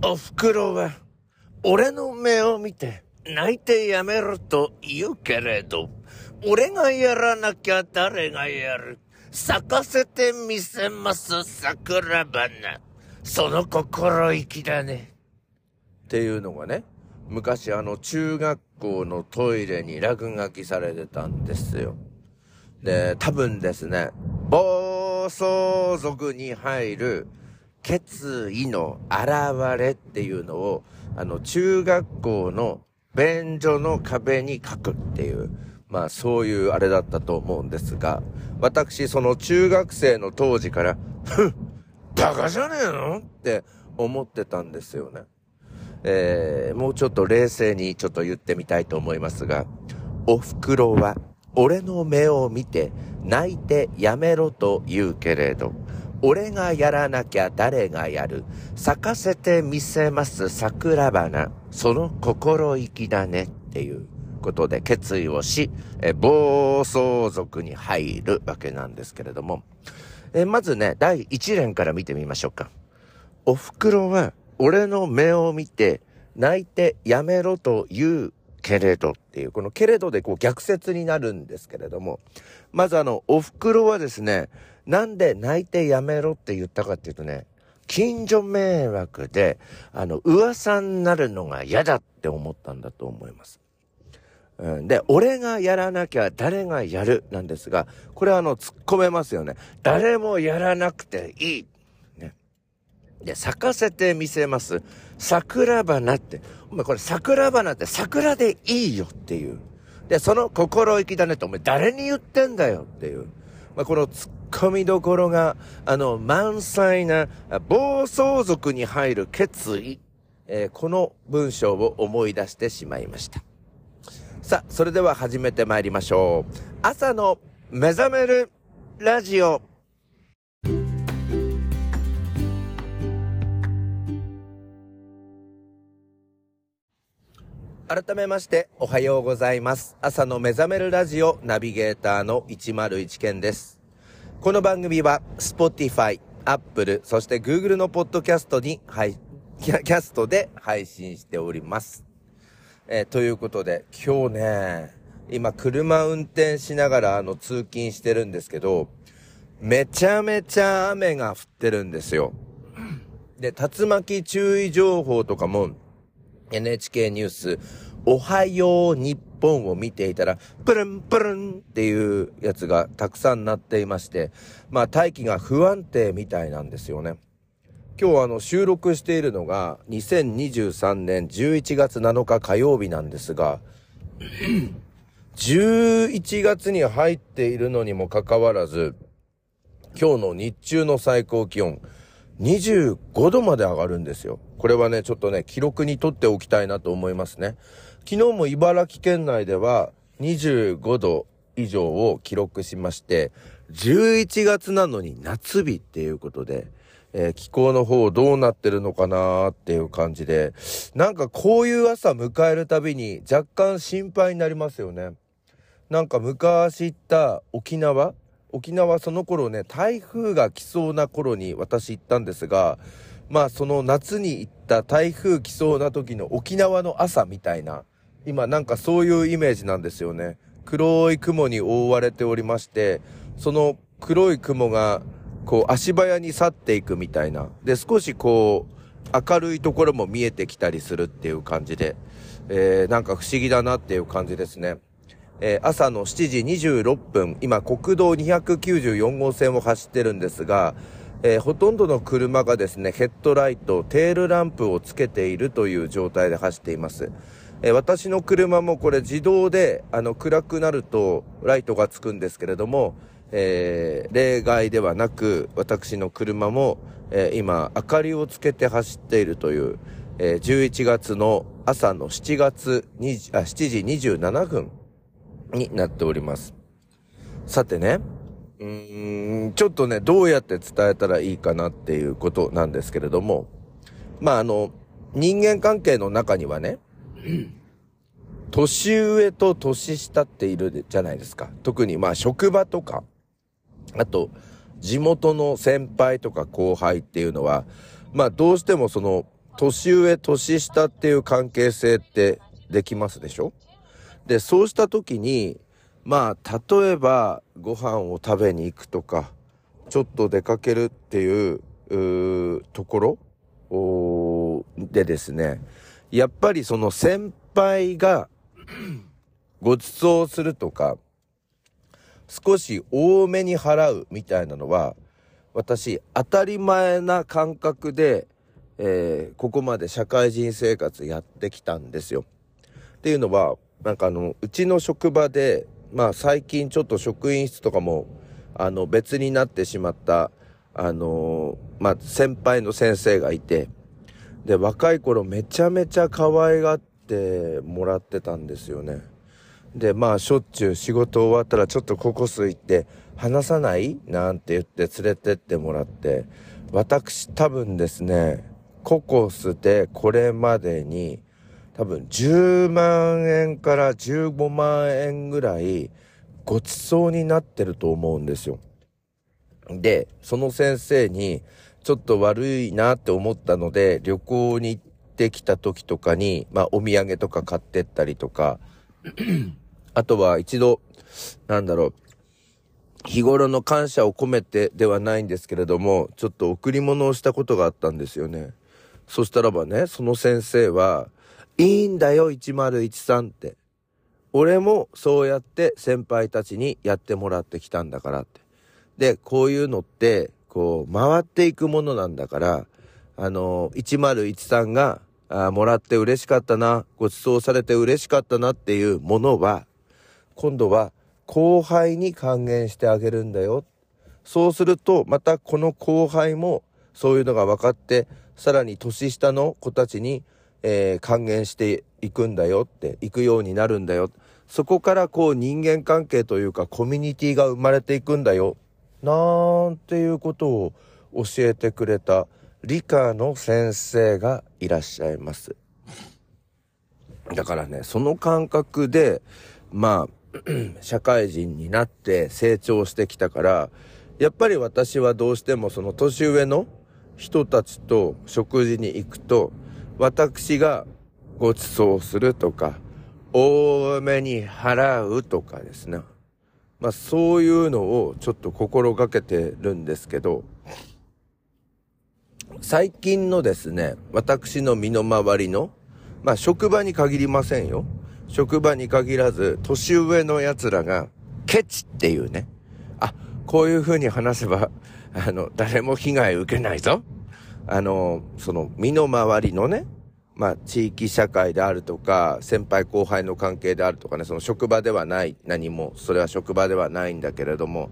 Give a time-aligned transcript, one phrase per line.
[0.00, 0.92] お袋は、
[1.64, 5.90] 俺の目を見て、泣いてやめろと言うけれど、
[6.46, 9.00] 俺がやらなきゃ誰がやる。
[9.32, 12.80] 咲かせてみせます桜花。
[13.24, 15.14] その心意気だね。
[16.04, 16.84] っていうのがね、
[17.28, 21.96] 昔あの中学校のトイレに落書きされてたんですよ。
[22.84, 24.10] で、多分ですね、
[24.48, 27.26] 暴走族に入る
[27.88, 30.84] 決意の現れっていうのを、
[31.16, 32.82] あの中学校の
[33.14, 35.48] 便所の壁に書くっていう、
[35.88, 38.22] まあそういうあれだったと思うんですが、
[38.60, 41.54] 私その中学生の当時から、ふん
[42.14, 43.64] バカじゃねえのって
[43.96, 45.22] 思ってたんですよね。
[46.04, 49.64] えー、もうちょっと冷静にちょっと言ってみたいと思いますが、
[50.26, 51.16] お袋は
[51.54, 52.92] 俺の目を見て
[53.24, 55.72] 泣いてやめろと言うけれど、
[56.20, 58.44] 俺がやらなきゃ誰がやる？
[58.74, 61.50] 咲かせてみせます桜花。
[61.70, 64.06] その心意気だねっていう
[64.42, 69.62] ことで決意をし、え暴走族に入るわけなんですけれども、
[70.32, 72.70] えまずね、第一連から見てみましょうか。
[73.44, 76.00] お袋は俺の目を見て
[76.36, 82.20] 泣いてやめろと言うけれどっていう、このけれどでこう逆説になるんですけれども、
[82.72, 84.48] まずあの、お袋はですね、
[84.88, 87.46] なんで泣いてやめろって言ったかっていうとね、
[87.86, 89.58] 近所迷惑で、
[89.92, 93.60] あの、噂になるのが嫌だって思ったんだと思います。
[94.56, 99.56] うん、で、俺がやらなきゃ誰がやるなんですが、これはあの、突っ込めますよね。
[99.82, 101.66] 誰もやらなくていい。
[102.16, 102.34] ね。
[103.22, 104.82] で、咲かせてみせます。
[105.18, 106.40] 桜花って。
[106.70, 109.60] お前これ桜花って桜でいいよっていう。
[110.08, 113.26] で、その心意気だねと、お前誰に言ってんだよっていう。
[113.76, 117.28] まあ、この突っ込みどころが、あの、満載な、
[117.68, 120.00] 暴走族に入る決意、
[120.46, 123.42] えー、この文章を思い出してしまいました。
[124.42, 126.52] さあ、それでは始めて参りましょう。
[126.82, 127.38] 朝の
[127.70, 128.50] 目覚める
[128.98, 129.60] ラジオ。
[137.88, 139.96] 改めましておはようございます。
[140.02, 143.77] 朝の目覚めるラジオナビゲーターの101健です。
[144.40, 149.18] この番組は Spotify、Apple、そして Google のポッドキャストに、はい、
[149.60, 152.04] キャストで配信しております。
[152.86, 154.94] えー、ということで、今日ね、
[155.28, 158.88] 今車運転しながらあの通勤してるんですけど、
[159.60, 162.32] めちゃめちゃ雨が降ってるんですよ。
[163.40, 165.70] で、竜巻注意情報とかも
[166.52, 167.58] NHK ニュース、
[168.06, 174.30] おはよう日本を見ていたら、プルンプルンっていうやつがたくさんなっていまして、
[174.70, 177.18] まあ大気が不安定みたいなんですよね。
[178.00, 183.60] 今日あの収録しているのが2023年11月7日火曜日なんですが、
[185.34, 188.94] 11月に入っているのにもかかわらず、
[190.00, 191.80] 今日の日中の最高気温、
[192.40, 194.38] 25度まで上がるんですよ。
[194.58, 197.56] これはね、ちょっとね、記録にとっておきたいなと思いますね。
[198.10, 201.26] 昨日も茨城県内では25度
[201.56, 203.32] 以上を記録しまして、
[203.70, 206.68] 11月なのに夏日っていうことで、
[207.12, 210.54] えー、気候の方どうなってるのかなーっていう感じで、
[210.94, 215.10] なんかこういう朝迎えるたびに若干心配になりますよね。
[215.90, 218.14] なんか昔行った沖縄
[218.52, 222.78] 沖縄その頃ね、台風が来そうな頃に私行ったんですが、
[223.28, 227.84] まあその夏に行った台風来そうな時の沖縄の朝みたいな、
[228.26, 230.38] 今なんかそういうイメージなんですよね。
[230.64, 233.00] 黒い雲に覆われておりまして、
[233.36, 235.02] その黒い雲が
[235.46, 237.48] こう足早に去っていくみたいな。
[237.64, 238.66] で、少しこ
[239.12, 241.96] う明るいところも見えてきたりするっていう感じで、
[242.48, 244.76] えー、なんか不思議だなっていう感じですね。
[245.40, 250.74] えー、朝の7時26分、今国道294号線を走ってるんですが、
[251.22, 257.10] えー、ほとんどの車がですね、ヘッドライト、テールランプをつけているという状態で走っています。
[257.62, 262.94] え、私の車もこれ自動で、あの、暗くなるとライトがつくんですけれども、
[263.32, 266.78] えー、例外ではなく、私の車も、
[267.10, 269.78] え今、明かりをつけて走っているという、
[270.18, 273.68] え11月の朝の7月20あ7
[273.98, 274.70] 時27分
[275.54, 276.54] になっております。
[277.46, 277.98] さてね、
[278.58, 283.46] うーん、ちょっとね、どうやって伝えたらいいかなっていうことなんですけれども、
[284.20, 284.70] まああの、
[285.14, 286.78] 人間関係の中にはね、
[288.50, 291.50] 年上と年下っているじゃないですか。
[291.62, 293.04] 特にまあ職場とか、
[293.96, 294.30] あと、
[294.78, 297.64] 地元の先輩とか後輩っていうのは、
[298.12, 299.26] まあどうしてもその、
[299.56, 302.40] 年上、年下っていう関係性って
[302.70, 303.52] できますでしょ？
[304.26, 305.58] で、そうした時に、
[306.04, 309.32] まあ、例えば、ご飯を食べに行くとか、
[309.90, 311.60] ちょっと出かけるっていう、
[311.90, 313.18] うとこ
[313.70, 315.60] ろでですね、
[316.10, 318.28] やっぱりその先輩が
[319.60, 320.96] ご馳走するとか、
[322.28, 324.94] 少し多めに払うみたいなのは、
[325.54, 328.28] 私、当たり前な感覚で、
[328.78, 332.24] えー、ここまで社会人生活やってきたんですよ。
[332.98, 338.06] っていうのは、なんかあの、うちの職場で、まあ最近ちょっと職員室とかも、
[338.54, 340.30] あの、別になってしまった、
[340.74, 343.68] あのまあ先輩の先生がいて、
[344.48, 349.02] で、若い頃めちゃめちゃ可愛がってもらってたんですよね。
[349.74, 353.98] で、まあしょっちゅう仕事終わったらちょっとココス行って話さない？
[354.06, 356.24] なんて言って連れてってもらって、
[356.72, 358.42] 私多分ですね、
[358.84, 361.20] ココスでこれまでに
[361.74, 365.90] 多分10万円から15万円ぐらい
[366.46, 368.58] ごちそうになってると思うんですよ。
[369.68, 371.42] で、その先生に
[371.88, 374.82] ちょっと悪いなって思ったので旅行に行っ
[375.16, 378.58] てきた時とかに、まあお土産とか買ってったりとか、
[379.94, 380.82] あとは一度、
[381.46, 381.94] なんだろう、
[383.06, 388.50] 日頃の感謝を込めてではないんですけれども、ちょっと贈り物をしたことがあったんですよね。
[389.06, 391.08] そしたらばね、その先生は、
[391.56, 393.56] いいんだよ、1013って。
[394.34, 398.42] 俺もそうやって先輩たちにやってもらってきたんだからって。
[398.98, 402.66] で、こういうのって、こう、回っていくものなんだから、
[403.16, 409.68] あの、1013が、あもらって嬉しかったな、ご馳走されて嬉しかったなっていうものは、
[410.34, 410.90] 今度は
[411.26, 413.64] 後輩に還元してあげるんだよ。
[414.24, 420.24] そうすると、またこの後輩もそういうのが分かって、さらに年下の子たちに、
[420.64, 424.10] えー、還元していくんだよって、行くようになるんだよ。
[424.48, 428.56] そこからこう人間関係というかコミュニティが生まれていくんだよ。
[429.02, 430.72] なんていうことを
[431.14, 432.26] 教えてくれた
[432.64, 435.56] 理科の先生がいらっしゃいます。
[437.34, 439.22] だからね、その感覚で、
[439.70, 440.38] まあ、
[440.80, 443.70] 社会人になって成長してきたから、
[444.18, 446.66] やっぱり私はどうしてもその年上の
[447.16, 449.52] 人たちと食事に行くと、
[449.98, 450.86] 私が
[451.38, 452.78] ご馳走するとか、
[453.32, 456.00] 多めに払うとかですね。
[456.80, 460.44] まあそういうのをちょっと心がけてるんですけど、
[462.60, 465.70] 最近のですね、私の身の回りの、
[466.22, 467.84] まあ職場に限りませんよ。
[468.28, 471.08] 職場に限らず、年上の奴らが、
[471.46, 472.46] ケチっていうね。
[473.00, 473.14] あ、
[473.46, 474.70] こういう風に話せば、
[475.14, 477.02] あの、誰も被害受けないぞ。
[477.66, 479.86] あの、その、身の回りのね、
[480.38, 487.90] まあ、地域社会であるとか、先輩後輩の関係であるとかね、その職場ではない、何も、それは職場ではないんだけれども、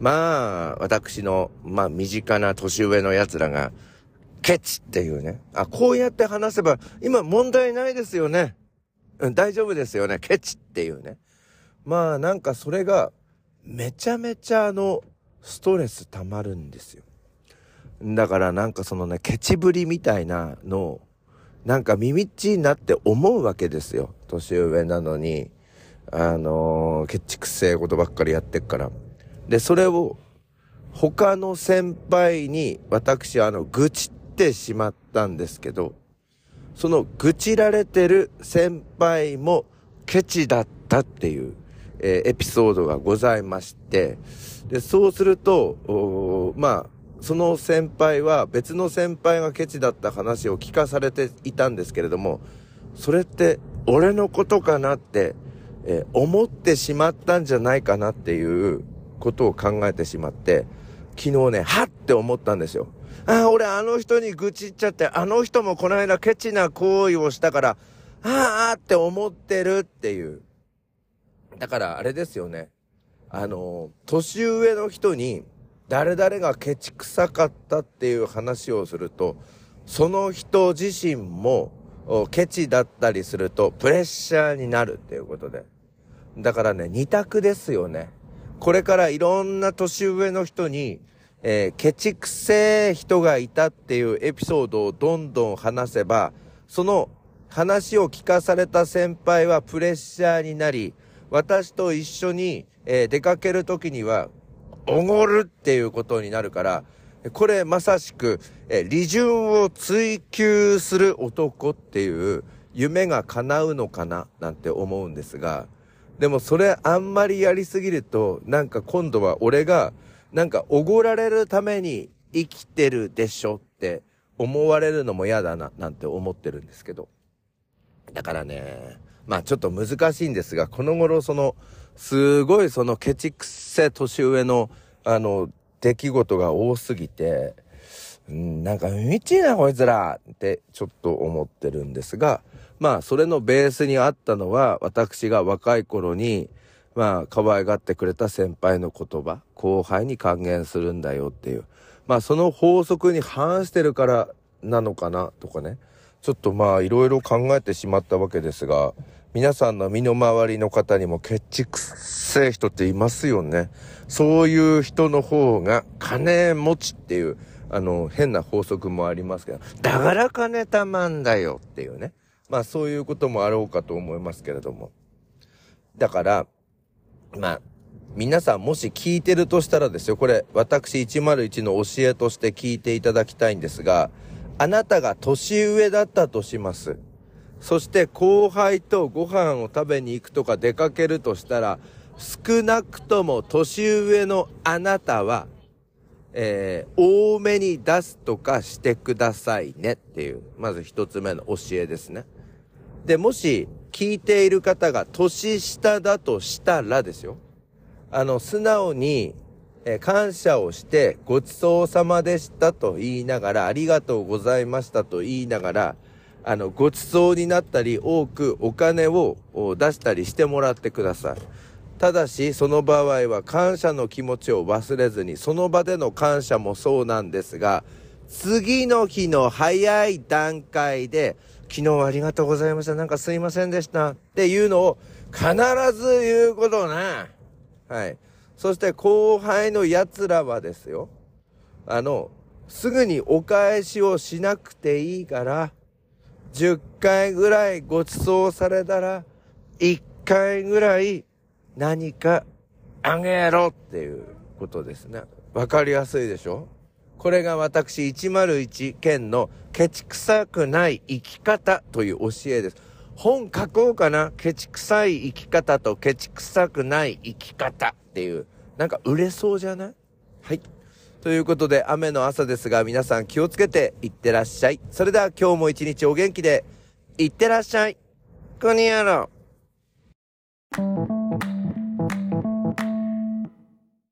[0.00, 3.70] まあ、私の、まあ、身近な年上の奴らが、
[4.42, 5.40] ケチっていうね。
[5.54, 8.56] あ、こうやって話せば、今問題ないですよね。
[9.20, 10.18] うん、大丈夫ですよね。
[10.18, 11.16] ケチっていうね。
[11.84, 13.12] まあ、なんかそれが、
[13.62, 15.00] めちゃめちゃあの、
[15.42, 17.04] ストレス溜まるんですよ。
[18.02, 21.00] だからなんかそのね、ケチぶりみたいなのを、
[21.64, 24.14] なんか耳っちになって思うわけですよ。
[24.28, 25.50] 年上なのに、
[26.12, 28.90] あのー、ケチくせえことばっかりやってっから。
[29.48, 30.18] で、それを、
[30.92, 35.94] 他の先輩に、私、あの、愚痴ってしまったんですけど、
[36.74, 39.64] その愚痴られてる先輩も
[40.06, 41.54] ケチだったっていう、
[42.00, 44.18] えー、エピソードがございまして、
[44.68, 46.93] で、そうすると、まあ、
[47.24, 52.42] その先輩は別の先輩がケチだった話を聞かされていたんですけれども、
[52.94, 55.34] それって俺のことかなって、
[55.86, 58.84] えー、思ってしまったんじゃないかなっていう
[59.20, 60.66] ことを考えてしまって、
[61.16, 62.88] 昨日ね、はって思ったんですよ。
[63.24, 67.76] ああ、俺あの人に愚痴っちゃって、あの人もこの間ケチな行為をしたから、
[68.22, 70.42] ああって思ってるっていう。
[71.58, 72.68] だからあれですよね。
[73.30, 75.46] あの、年上の人に、
[75.88, 79.36] 誰々がケチくさかったっていう話をすると、
[79.86, 81.72] その人自身も
[82.30, 85.64] ケチだったりするとプレッシャーになるっていうことで。
[86.38, 88.10] だからね、二択ですよね。
[88.60, 91.00] これからいろんな年上の人に、
[91.42, 96.32] えー、ケチくせえ人がいたっていうエピソードをどんどん話せば、
[96.66, 97.10] その
[97.48, 100.94] 話を聞かされた先輩はプレッシャーになり、
[101.30, 104.28] 私と一緒に、えー、出かけるときには
[104.86, 106.84] おごるっていうことになるから、
[107.32, 115.66] これまさしく、え利潤を追求する男っていう夢が叶うのかななんて思うんですが、
[116.18, 119.92] でもそれあんまりやりすぎると、なんか今度は俺が、
[120.32, 124.02] なんかおごられるために生きてるでしょって
[124.36, 127.08] 思われるのも嫌だな、なんて思ってるんですけど。
[128.12, 131.56] だからね、まあちょっと難しいんですが、この頃その、
[131.96, 134.70] すごいそのケチくせ年上の、
[135.04, 137.54] あの、出来事が多すぎて、
[138.28, 142.40] なんか、みちいな、こいつらってちょっと思ってるんですが、
[142.78, 146.48] まあ、それのベースにあったのは、私が若い頃に、
[146.94, 151.64] まあ、可愛がってくれた先輩の言葉、後輩に還元するんだよっていう。
[152.06, 154.28] まあ、その法則に反してるから
[154.62, 155.78] なのかな、とかね。
[156.22, 158.94] ちょっとまあ、いろいろ考えてしまったわけですが、
[159.34, 163.68] 皆さんの身の回りの方にもケチくせえ人っていますよね。
[164.06, 167.36] そういう人の方が金持ちっていう、
[167.68, 172.12] あの、変な法則もありますけど、だから金たまんだよっていうね。
[172.48, 174.92] まあそういうこともあろうかと思いますけれども。
[175.96, 176.46] だから、
[177.36, 177.60] まあ、
[178.14, 184.12] 皆さんもし聞いてるとしたらですよ、これ私101の教えとして聞いていただきたいんですが、
[184.58, 187.00] あなたが年上だったとします。
[187.64, 191.78] そして後輩とご飯を食べに行くとか出かけるとしたら、
[192.18, 195.46] 少なくとも年上のあなたは、
[196.34, 197.00] えー、
[197.34, 202.26] 多めに出すとかしてくださいねっていう、まず一つ目の教えですね。
[203.06, 207.38] で、もし聞いている方が年下だとしたらですよ。
[208.10, 209.34] あの、素直に、
[209.86, 215.96] え、感謝をして、ごちそうさまでしたと言いながら、ありがとうございましたと言いながら、
[216.44, 221.38] あの、ご馳走になったり、多くお金を出したりしてもらってください。
[221.98, 227.82] ただし、その場合は感謝の気持ちを忘れずに、その場での感謝もそうなんですが、
[228.28, 231.36] 次の日の早い段階で、
[231.70, 232.94] 昨日ありがとうございました。
[232.94, 234.10] なんかすいませんでした。
[234.10, 234.98] っていうのを
[235.32, 235.46] 必
[235.94, 237.28] ず言うことな。
[237.88, 238.18] はい。
[238.56, 241.08] そして後輩の奴らはですよ。
[241.86, 242.30] あの、
[242.68, 245.72] すぐにお返しをしなくていいから、
[246.54, 249.24] 10回ぐらいご馳走されたら、
[249.80, 251.24] 1回ぐらい
[251.76, 252.44] 何か
[253.02, 254.24] あげろっていう
[254.58, 255.22] ことですね。
[255.52, 256.68] わかりやすいでしょ？
[257.18, 262.76] これが私101件のケチくさくない生き方という教えです。
[263.16, 264.30] 本書こうかな？
[264.36, 268.46] ケチくさい生き方とケチくさくない生き方っていう。
[268.76, 269.94] なんか売れそうじゃない？
[270.42, 270.60] はい。
[271.24, 274.80] ということで、雨の朝ですが、皆さん気をつけていってらっしゃい。
[274.90, 276.66] それでは今日も一日お元気で、
[277.16, 277.96] いってらっしゃい。
[278.60, 279.30] こにやろ
[280.76, 281.03] う。